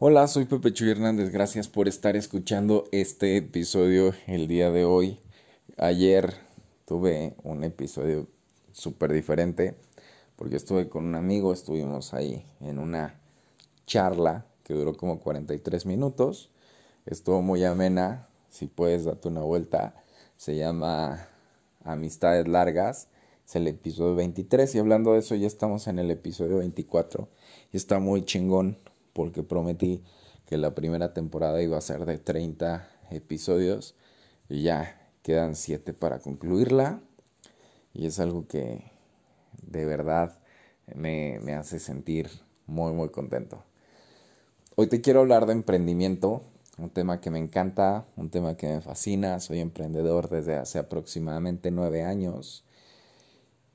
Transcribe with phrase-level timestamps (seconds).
[0.00, 1.32] Hola, soy Pepe Chuy Hernández.
[1.32, 5.18] Gracias por estar escuchando este episodio el día de hoy.
[5.76, 6.34] Ayer
[6.84, 8.28] tuve un episodio
[8.70, 9.74] súper diferente
[10.36, 13.18] porque estuve con un amigo, estuvimos ahí en una
[13.88, 16.52] charla que duró como 43 minutos.
[17.04, 18.28] Estuvo muy amena.
[18.50, 19.96] Si puedes, date una vuelta.
[20.36, 21.26] Se llama
[21.82, 23.08] Amistades Largas.
[23.44, 27.28] Es el episodio 23 y hablando de eso ya estamos en el episodio 24
[27.72, 28.78] y está muy chingón
[29.18, 30.04] porque prometí
[30.46, 33.96] que la primera temporada iba a ser de 30 episodios
[34.48, 37.00] y ya quedan 7 para concluirla.
[37.92, 38.92] Y es algo que
[39.60, 40.38] de verdad
[40.94, 42.30] me, me hace sentir
[42.68, 43.64] muy muy contento.
[44.76, 46.44] Hoy te quiero hablar de emprendimiento,
[46.78, 51.72] un tema que me encanta, un tema que me fascina, soy emprendedor desde hace aproximadamente
[51.72, 52.64] 9 años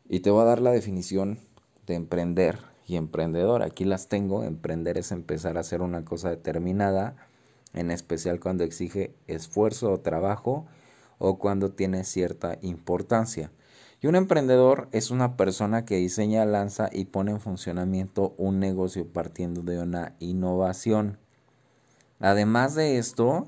[0.07, 1.37] y te voy a dar la definición
[1.85, 3.63] de emprender y emprendedor.
[3.63, 4.43] Aquí las tengo.
[4.43, 7.15] Emprender es empezar a hacer una cosa determinada,
[7.73, 10.65] en especial cuando exige esfuerzo o trabajo
[11.17, 13.51] o cuando tiene cierta importancia.
[14.01, 19.07] Y un emprendedor es una persona que diseña, lanza y pone en funcionamiento un negocio
[19.07, 21.17] partiendo de una innovación.
[22.19, 23.47] Además de esto,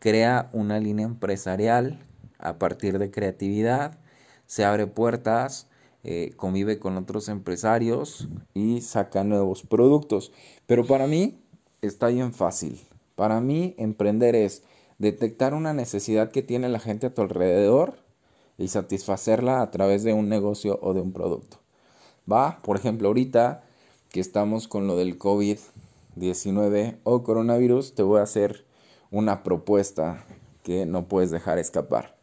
[0.00, 2.00] crea una línea empresarial
[2.40, 4.00] a partir de creatividad,
[4.46, 5.68] se abre puertas,
[6.04, 10.32] eh, convive con otros empresarios y saca nuevos productos.
[10.66, 11.40] Pero para mí
[11.80, 12.80] está bien fácil.
[13.14, 14.62] Para mí emprender es
[14.98, 17.94] detectar una necesidad que tiene la gente a tu alrededor
[18.58, 21.58] y satisfacerla a través de un negocio o de un producto.
[22.30, 23.64] Va, por ejemplo, ahorita
[24.10, 28.64] que estamos con lo del COVID-19 o coronavirus, te voy a hacer
[29.10, 30.24] una propuesta
[30.62, 32.16] que no puedes dejar escapar.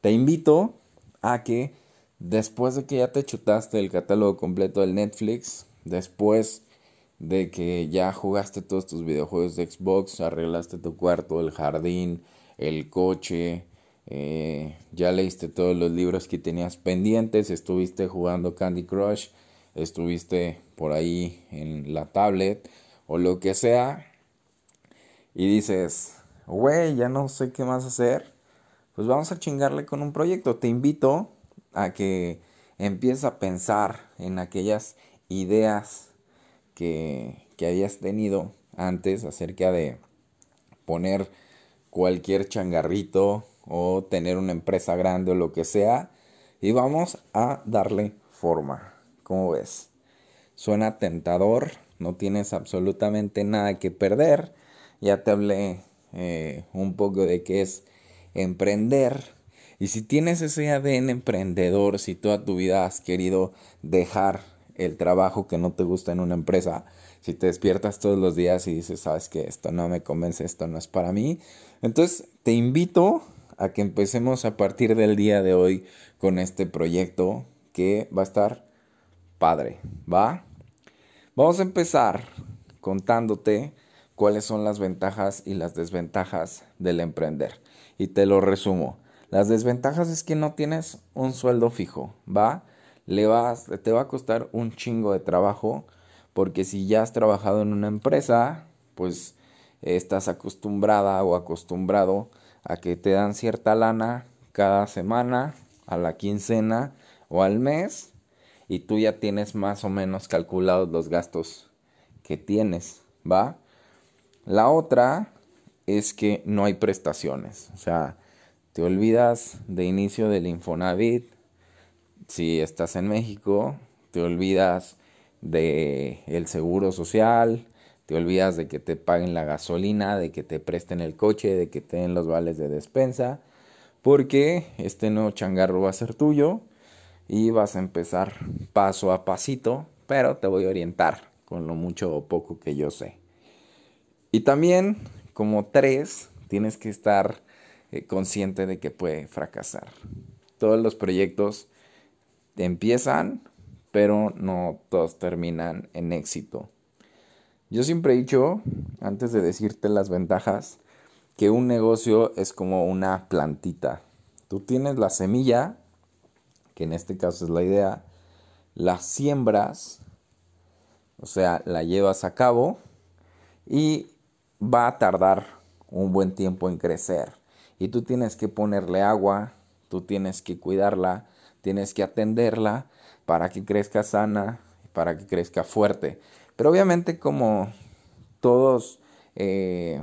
[0.00, 0.74] Te invito
[1.22, 1.74] a que
[2.18, 6.64] Después de que ya te chutaste el catálogo completo del Netflix, después
[7.18, 12.22] de que ya jugaste todos tus videojuegos de Xbox, arreglaste tu cuarto, el jardín,
[12.58, 13.66] el coche,
[14.06, 19.28] eh, ya leíste todos los libros que tenías pendientes, estuviste jugando Candy Crush,
[19.74, 22.68] estuviste por ahí en la tablet
[23.06, 24.06] o lo que sea,
[25.34, 26.16] y dices,
[26.46, 28.32] güey, ya no sé qué más hacer,
[28.94, 30.56] pues vamos a chingarle con un proyecto.
[30.56, 31.30] Te invito
[31.82, 32.40] a que
[32.78, 34.96] empieces a pensar en aquellas
[35.28, 36.10] ideas
[36.74, 39.98] que, que habías tenido antes acerca de
[40.84, 41.30] poner
[41.90, 46.10] cualquier changarrito o tener una empresa grande o lo que sea
[46.60, 48.94] y vamos a darle forma.
[49.22, 49.90] ¿Cómo ves?
[50.54, 54.54] Suena tentador, no tienes absolutamente nada que perder.
[55.00, 57.84] Ya te hablé eh, un poco de qué es
[58.34, 59.37] emprender,
[59.78, 63.52] y si tienes ese ADN emprendedor, si toda tu vida has querido
[63.82, 64.40] dejar
[64.74, 66.84] el trabajo que no te gusta en una empresa,
[67.20, 70.66] si te despiertas todos los días y dices, sabes que esto no me convence, esto
[70.66, 71.40] no es para mí,
[71.82, 73.22] entonces te invito
[73.56, 75.84] a que empecemos a partir del día de hoy
[76.18, 78.68] con este proyecto que va a estar
[79.38, 79.78] padre,
[80.10, 80.44] ¿va?
[81.34, 82.24] Vamos a empezar
[82.80, 83.72] contándote
[84.14, 87.60] cuáles son las ventajas y las desventajas del emprender.
[87.98, 88.98] Y te lo resumo.
[89.30, 92.64] Las desventajas es que no tienes un sueldo fijo, ¿va?
[93.04, 95.86] Le vas, te va a costar un chingo de trabajo
[96.32, 99.34] porque si ya has trabajado en una empresa, pues
[99.82, 102.30] estás acostumbrada o acostumbrado
[102.64, 105.54] a que te dan cierta lana cada semana,
[105.86, 106.94] a la quincena
[107.28, 108.12] o al mes
[108.68, 111.70] y tú ya tienes más o menos calculados los gastos
[112.22, 113.58] que tienes, ¿va?
[114.44, 115.34] La otra
[115.86, 118.16] es que no hay prestaciones, o sea,
[118.78, 121.32] te olvidas de inicio del Infonavit,
[122.28, 123.74] si estás en México,
[124.12, 124.98] te olvidas
[125.40, 127.66] de el seguro social,
[128.06, 131.70] te olvidas de que te paguen la gasolina, de que te presten el coche, de
[131.70, 133.40] que te den los vales de despensa,
[134.00, 136.60] porque este nuevo changarro va a ser tuyo
[137.26, 138.34] y vas a empezar
[138.72, 142.92] paso a pasito, pero te voy a orientar con lo mucho o poco que yo
[142.92, 143.18] sé.
[144.30, 144.98] Y también,
[145.32, 147.47] como tres, tienes que estar
[147.90, 149.88] eh, consciente de que puede fracasar.
[150.58, 151.68] Todos los proyectos
[152.56, 153.40] empiezan,
[153.92, 156.68] pero no todos terminan en éxito.
[157.70, 158.60] Yo siempre he dicho,
[159.00, 160.80] antes de decirte las ventajas,
[161.38, 164.02] que un negocio es como una plantita.
[164.48, 165.78] Tú tienes la semilla,
[166.74, 168.04] que en este caso es la idea,
[168.74, 170.00] la siembras,
[171.18, 172.78] o sea, la llevas a cabo
[173.64, 174.08] y
[174.62, 175.46] va a tardar
[175.88, 177.37] un buen tiempo en crecer
[177.78, 179.52] y tú tienes que ponerle agua,
[179.88, 181.26] tú tienes que cuidarla,
[181.60, 182.86] tienes que atenderla
[183.26, 184.60] para que crezca sana,
[184.92, 186.20] para que crezca fuerte.
[186.56, 187.72] Pero obviamente como
[188.40, 189.00] todos
[189.36, 190.02] eh,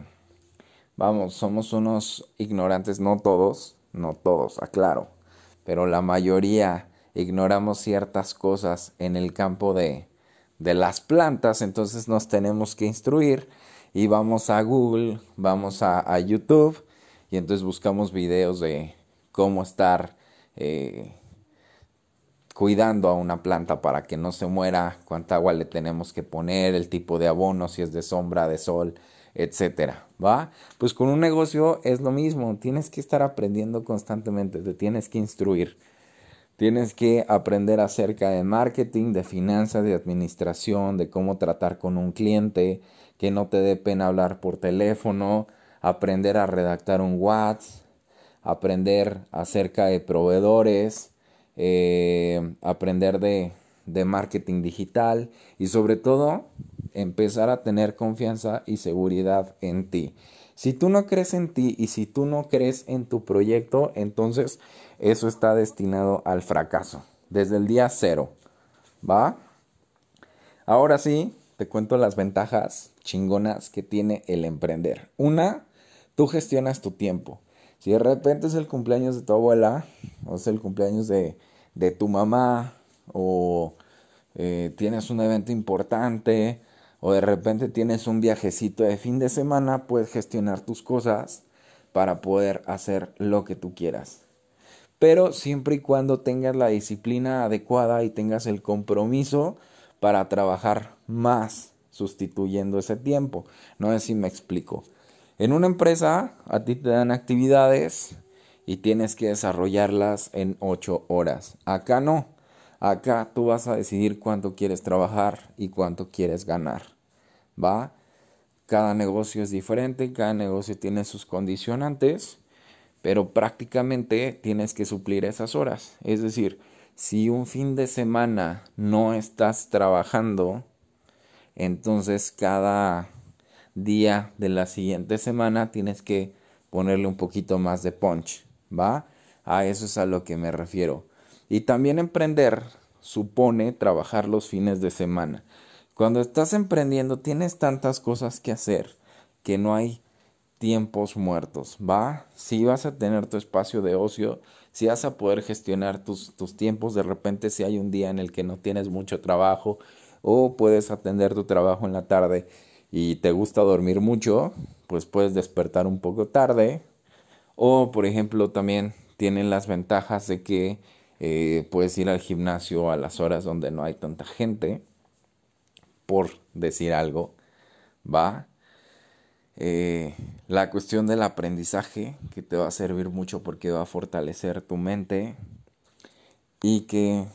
[0.95, 5.10] vamos, somos unos ignorantes, no todos, no todos, aclaro,
[5.63, 10.07] pero la mayoría ignoramos ciertas cosas en el campo de,
[10.60, 13.50] de las plantas, entonces nos tenemos que instruir
[13.94, 16.84] y vamos a Google, vamos a, YouTube
[17.30, 18.95] y entonces buscamos videos de
[19.31, 20.16] cómo estar
[20.56, 21.16] eh,
[22.54, 26.74] cuidando a una planta para que no se muera, cuánta agua le tenemos que poner,
[26.74, 28.95] el tipo de abono, si es de sombra, de sol,
[29.33, 30.51] etcétera, ¿va?
[30.77, 35.18] Pues con un negocio es lo mismo, tienes que estar aprendiendo constantemente, te tienes que
[35.18, 35.78] instruir.
[36.57, 42.13] Tienes que aprender acerca de marketing, de finanzas, de administración, de cómo tratar con un
[42.13, 42.81] cliente,
[43.18, 45.48] que no te dé pena hablar por teléfono,
[45.85, 47.85] aprender a redactar un WhatsApp,
[48.41, 51.11] aprender acerca de proveedores,
[51.57, 53.51] eh, aprender de,
[53.85, 55.29] de marketing digital
[55.59, 56.45] y sobre todo
[56.93, 60.15] empezar a tener confianza y seguridad en ti.
[60.55, 64.59] Si tú no crees en ti y si tú no crees en tu proyecto, entonces
[64.97, 67.05] eso está destinado al fracaso.
[67.29, 68.33] Desde el día cero.
[69.07, 69.37] ¿Va?
[70.65, 75.11] Ahora sí, te cuento las ventajas chingonas que tiene el emprender.
[75.17, 75.64] Una,
[76.15, 77.41] tú gestionas tu tiempo.
[77.79, 79.85] Si de repente es el cumpleaños de tu abuela,
[80.25, 81.38] o es el cumpleaños de,
[81.75, 82.73] de tu mamá,
[83.13, 83.73] o
[84.35, 86.62] eh, tienes un evento importante,
[87.00, 91.44] o de repente tienes un viajecito de fin de semana, puedes gestionar tus cosas
[91.91, 94.21] para poder hacer lo que tú quieras.
[94.97, 99.57] Pero siempre y cuando tengas la disciplina adecuada y tengas el compromiso
[100.00, 103.45] para trabajar más sustituyendo ese tiempo.
[103.77, 104.83] No sé si me explico.
[105.37, 108.17] En una empresa a ti te dan actividades
[108.65, 111.57] y tienes que desarrollarlas en ocho horas.
[111.65, 112.29] Acá no.
[112.79, 116.95] Acá tú vas a decidir cuánto quieres trabajar y cuánto quieres ganar.
[117.61, 117.93] ¿va?
[118.65, 122.39] Cada negocio es diferente, cada negocio tiene sus condicionantes,
[123.01, 125.97] pero prácticamente tienes que suplir esas horas.
[126.03, 126.59] Es decir,
[126.95, 130.63] si un fin de semana no estás trabajando,
[131.55, 133.09] entonces cada
[133.75, 136.33] día de la siguiente semana tienes que
[136.69, 139.07] ponerle un poquito más de punch, ¿va?
[139.44, 141.06] A eso es a lo que me refiero.
[141.50, 142.63] Y también emprender
[143.01, 145.44] supone trabajar los fines de semana.
[145.94, 148.98] Cuando estás emprendiendo tienes tantas cosas que hacer
[149.44, 150.01] que no hay
[150.57, 152.25] tiempos muertos, ¿va?
[152.33, 156.57] Si vas a tener tu espacio de ocio, si vas a poder gestionar tus, tus
[156.57, 159.78] tiempos, de repente si hay un día en el que no tienes mucho trabajo
[160.21, 162.48] o puedes atender tu trabajo en la tarde
[162.97, 164.53] y te gusta dormir mucho,
[164.88, 166.81] pues puedes despertar un poco tarde
[167.57, 170.80] o por ejemplo también tienen las ventajas de que
[171.19, 174.81] eh, puedes ir al gimnasio a las horas donde no hay tanta gente
[176.06, 177.36] por decir algo,
[178.07, 178.47] va.
[179.57, 180.15] Eh,
[180.47, 184.77] la cuestión del aprendizaje que te va a servir mucho porque va a fortalecer tu
[184.77, 185.36] mente
[186.62, 187.25] y que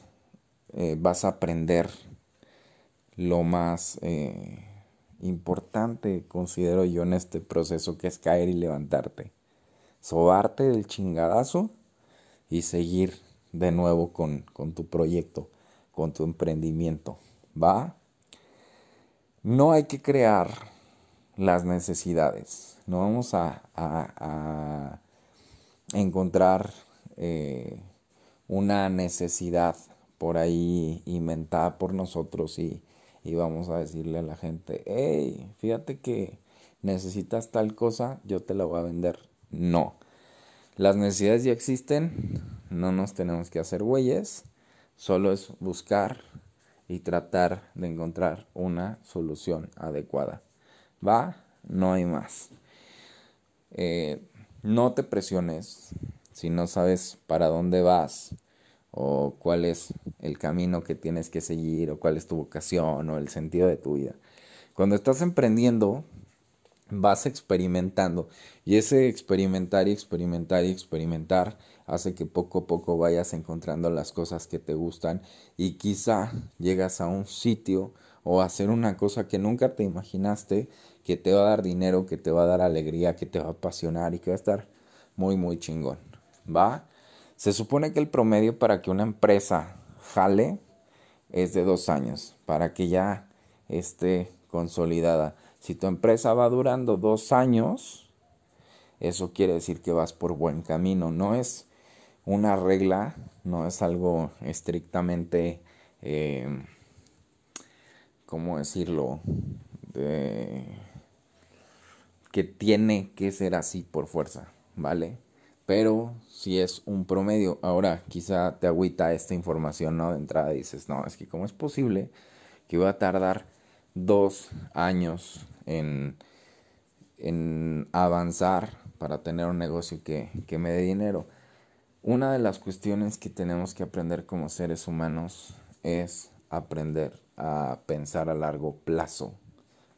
[0.73, 1.91] eh, vas a aprender
[3.17, 4.70] lo más eh,
[5.21, 9.33] importante considero yo en este proceso que es caer y levantarte
[10.01, 11.71] sobarte del chingadazo
[12.49, 13.15] y seguir
[13.53, 15.51] de nuevo con, con tu proyecto
[15.93, 17.19] con tu emprendimiento
[17.61, 17.97] va
[19.43, 20.51] no hay que crear
[21.37, 22.77] las necesidades.
[22.87, 25.01] No vamos a,
[25.93, 26.71] encontrar
[27.17, 27.81] eh,
[28.47, 29.75] una necesidad
[30.19, 32.83] por ahí inventada por nosotros y,
[33.23, 36.39] y vamos a decirle a la gente, hey, fíjate que
[36.83, 39.19] necesitas tal cosa, yo te la voy a vender.
[39.51, 39.97] No.
[40.77, 44.45] Las necesidades ya existen, no nos tenemos que hacer güeyes,
[44.97, 46.23] solo es buscar
[46.89, 50.43] y tratar de encontrar una solución adecuada.
[51.07, 51.37] ¿Va?
[51.63, 52.51] No hay más.
[53.73, 54.27] Eh,
[54.63, 55.95] no te presiones
[56.33, 58.35] si no sabes para dónde vas
[58.91, 63.19] o cuál es el camino que tienes que seguir o cuál es tu vocación o
[63.19, 64.15] el sentido de tu vida.
[64.75, 66.05] Cuando estás emprendiendo,
[66.91, 68.29] vas experimentando
[68.65, 74.13] y ese experimentar y experimentar y experimentar hace que poco a poco vayas encontrando las
[74.13, 75.23] cosas que te gustan
[75.57, 77.93] y quizá llegas a un sitio
[78.23, 80.69] o a hacer una cosa que nunca te imaginaste
[81.05, 83.47] que te va a dar dinero, que te va a dar alegría, que te va
[83.47, 84.69] a apasionar y que va a estar
[85.17, 85.99] muy muy chingón.
[86.49, 86.87] ¿Va?
[87.41, 89.79] Se supone que el promedio para que una empresa
[90.13, 90.59] jale
[91.31, 93.31] es de dos años, para que ya
[93.71, 95.37] esté consolidada.
[95.59, 98.11] Si tu empresa va durando dos años,
[98.99, 101.11] eso quiere decir que vas por buen camino.
[101.13, 101.67] No es
[102.27, 105.63] una regla, no es algo estrictamente,
[106.03, 106.47] eh,
[108.27, 109.21] ¿cómo decirlo?
[109.95, 110.67] De,
[112.33, 115.30] que tiene que ser así por fuerza, ¿vale?
[115.71, 120.11] Pero si es un promedio, ahora quizá te agüita esta información, ¿no?
[120.11, 122.11] De entrada dices, no, es que cómo es posible
[122.67, 123.47] que va a tardar
[123.95, 126.17] dos años en,
[127.19, 131.29] en avanzar para tener un negocio que, que me dé dinero.
[132.03, 138.29] Una de las cuestiones que tenemos que aprender como seres humanos es aprender a pensar
[138.29, 139.35] a largo plazo.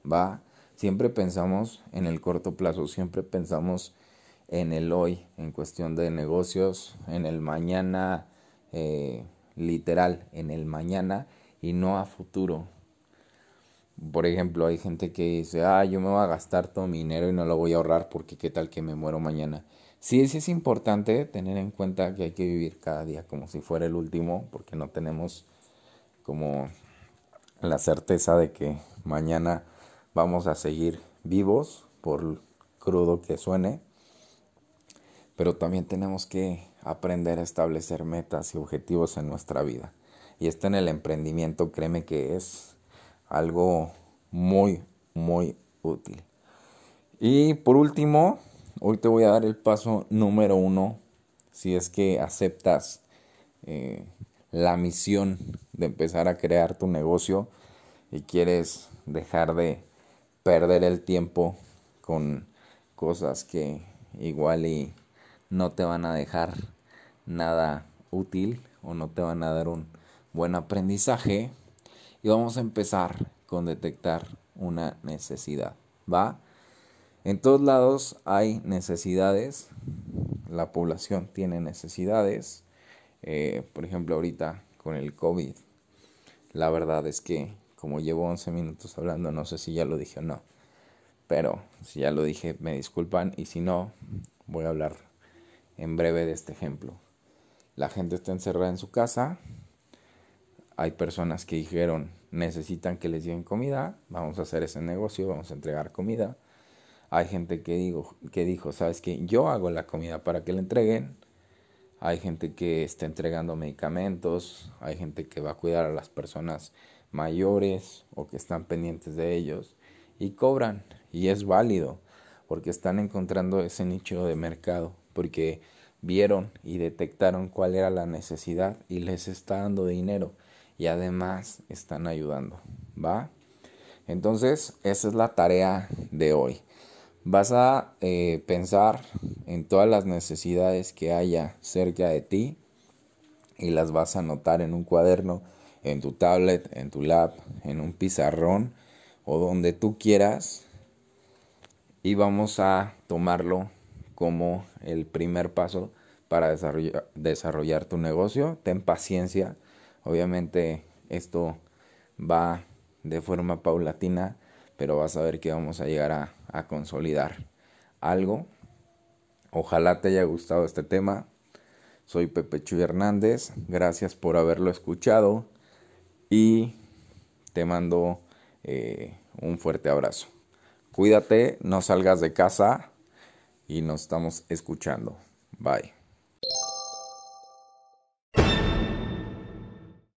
[0.05, 0.43] ¿Va?
[0.77, 3.95] Siempre pensamos en el corto plazo, siempre pensamos
[4.53, 8.27] en el hoy, en cuestión de negocios, en el mañana,
[8.73, 9.25] eh,
[9.57, 11.27] literal, en el mañana
[11.63, 12.69] y no a futuro.
[14.13, 17.31] Por ejemplo, hay gente que dice, ah, yo me voy a gastar todo mi dinero
[17.31, 19.65] y no lo voy a ahorrar porque qué tal que me muero mañana.
[20.01, 23.63] Sí, sí es importante tener en cuenta que hay que vivir cada día como si
[23.63, 25.47] fuera el último, porque no tenemos
[26.25, 26.69] como
[27.63, 29.65] la certeza de que mañana
[30.13, 32.43] vamos a seguir vivos, por
[32.79, 33.81] crudo que suene,
[35.37, 39.93] pero también tenemos que aprender a establecer metas y objetivos en nuestra vida.
[40.39, 42.77] Y esto en el emprendimiento, créeme que es
[43.29, 43.93] algo
[44.31, 44.83] muy,
[45.15, 46.23] muy útil.
[47.21, 48.39] Y por último,
[48.81, 50.99] hoy te voy a dar el paso número uno,
[51.53, 53.03] si es que aceptas
[53.65, 54.05] eh,
[54.51, 55.39] la misión
[55.73, 57.49] de empezar a crear tu negocio
[58.11, 59.85] y quieres dejar de
[60.43, 61.57] perder el tiempo
[62.01, 62.47] con
[62.97, 63.83] cosas que
[64.19, 64.93] igual y
[65.53, 66.55] no te van a dejar
[67.27, 69.87] nada útil o no te van a dar un
[70.33, 71.51] buen aprendizaje
[72.23, 75.75] y vamos a empezar con detectar una necesidad
[76.11, 76.41] va
[77.25, 79.69] en todos lados hay necesidades
[80.49, 82.65] la población tiene necesidades
[83.21, 85.55] eh, por ejemplo ahorita con el COVID
[86.53, 90.21] la verdad es que como llevo 11 minutos hablando, no sé si ya lo dije
[90.21, 90.41] o no.
[91.27, 93.33] Pero si ya lo dije, me disculpan.
[93.37, 93.91] Y si no,
[94.47, 95.12] voy a hablar
[95.83, 96.95] en breve de este ejemplo.
[97.75, 99.41] La gente está encerrada en su casa.
[100.77, 103.99] Hay personas que dijeron, necesitan que les lleven comida.
[104.09, 106.37] Vamos a hacer ese negocio, vamos a entregar comida.
[107.11, 110.61] Hay gente que, digo, que dijo, sabes que yo hago la comida para que le
[110.61, 111.17] entreguen.
[111.99, 114.73] Hay gente que está entregando medicamentos.
[114.79, 116.73] Hay gente que va a cuidar a las personas
[117.11, 119.75] mayores o que están pendientes de ellos
[120.21, 121.99] y cobran y es válido
[122.47, 125.61] porque están encontrando ese nicho de mercado porque
[126.03, 130.33] vieron y detectaron cuál era la necesidad y les está dando dinero
[130.77, 132.61] y además están ayudando,
[133.03, 133.31] ¿va?
[134.09, 136.61] Entonces, esa es la tarea de hoy.
[137.25, 139.01] Vas a eh, pensar
[139.47, 142.59] en todas las necesidades que haya cerca de ti
[143.59, 145.43] y las vas a anotar en un cuaderno
[145.85, 147.33] en tu tablet, en tu lab,
[147.65, 148.75] en un pizarrón
[149.25, 150.65] o donde tú quieras
[152.03, 153.71] y vamos a tomarlo
[154.23, 155.91] como el primer paso
[156.29, 156.55] para
[157.17, 158.57] desarrollar, tu negocio.
[158.63, 159.57] Ten paciencia,
[160.05, 161.57] obviamente esto
[162.21, 162.63] va
[163.03, 164.37] de forma paulatina,
[164.77, 167.49] pero vas a ver que vamos a llegar a, a consolidar
[168.01, 168.47] algo.
[169.51, 171.27] Ojalá te haya gustado este tema.
[172.05, 173.51] Soy Pepe Chuy Hernández.
[173.67, 175.47] Gracias por haberlo escuchado
[176.31, 176.77] y
[177.55, 178.21] te mando
[178.63, 180.29] eh, un fuerte abrazo.
[180.93, 182.92] Cuídate, no salgas de casa
[183.73, 185.17] y nos estamos escuchando.
[185.59, 186.02] Bye.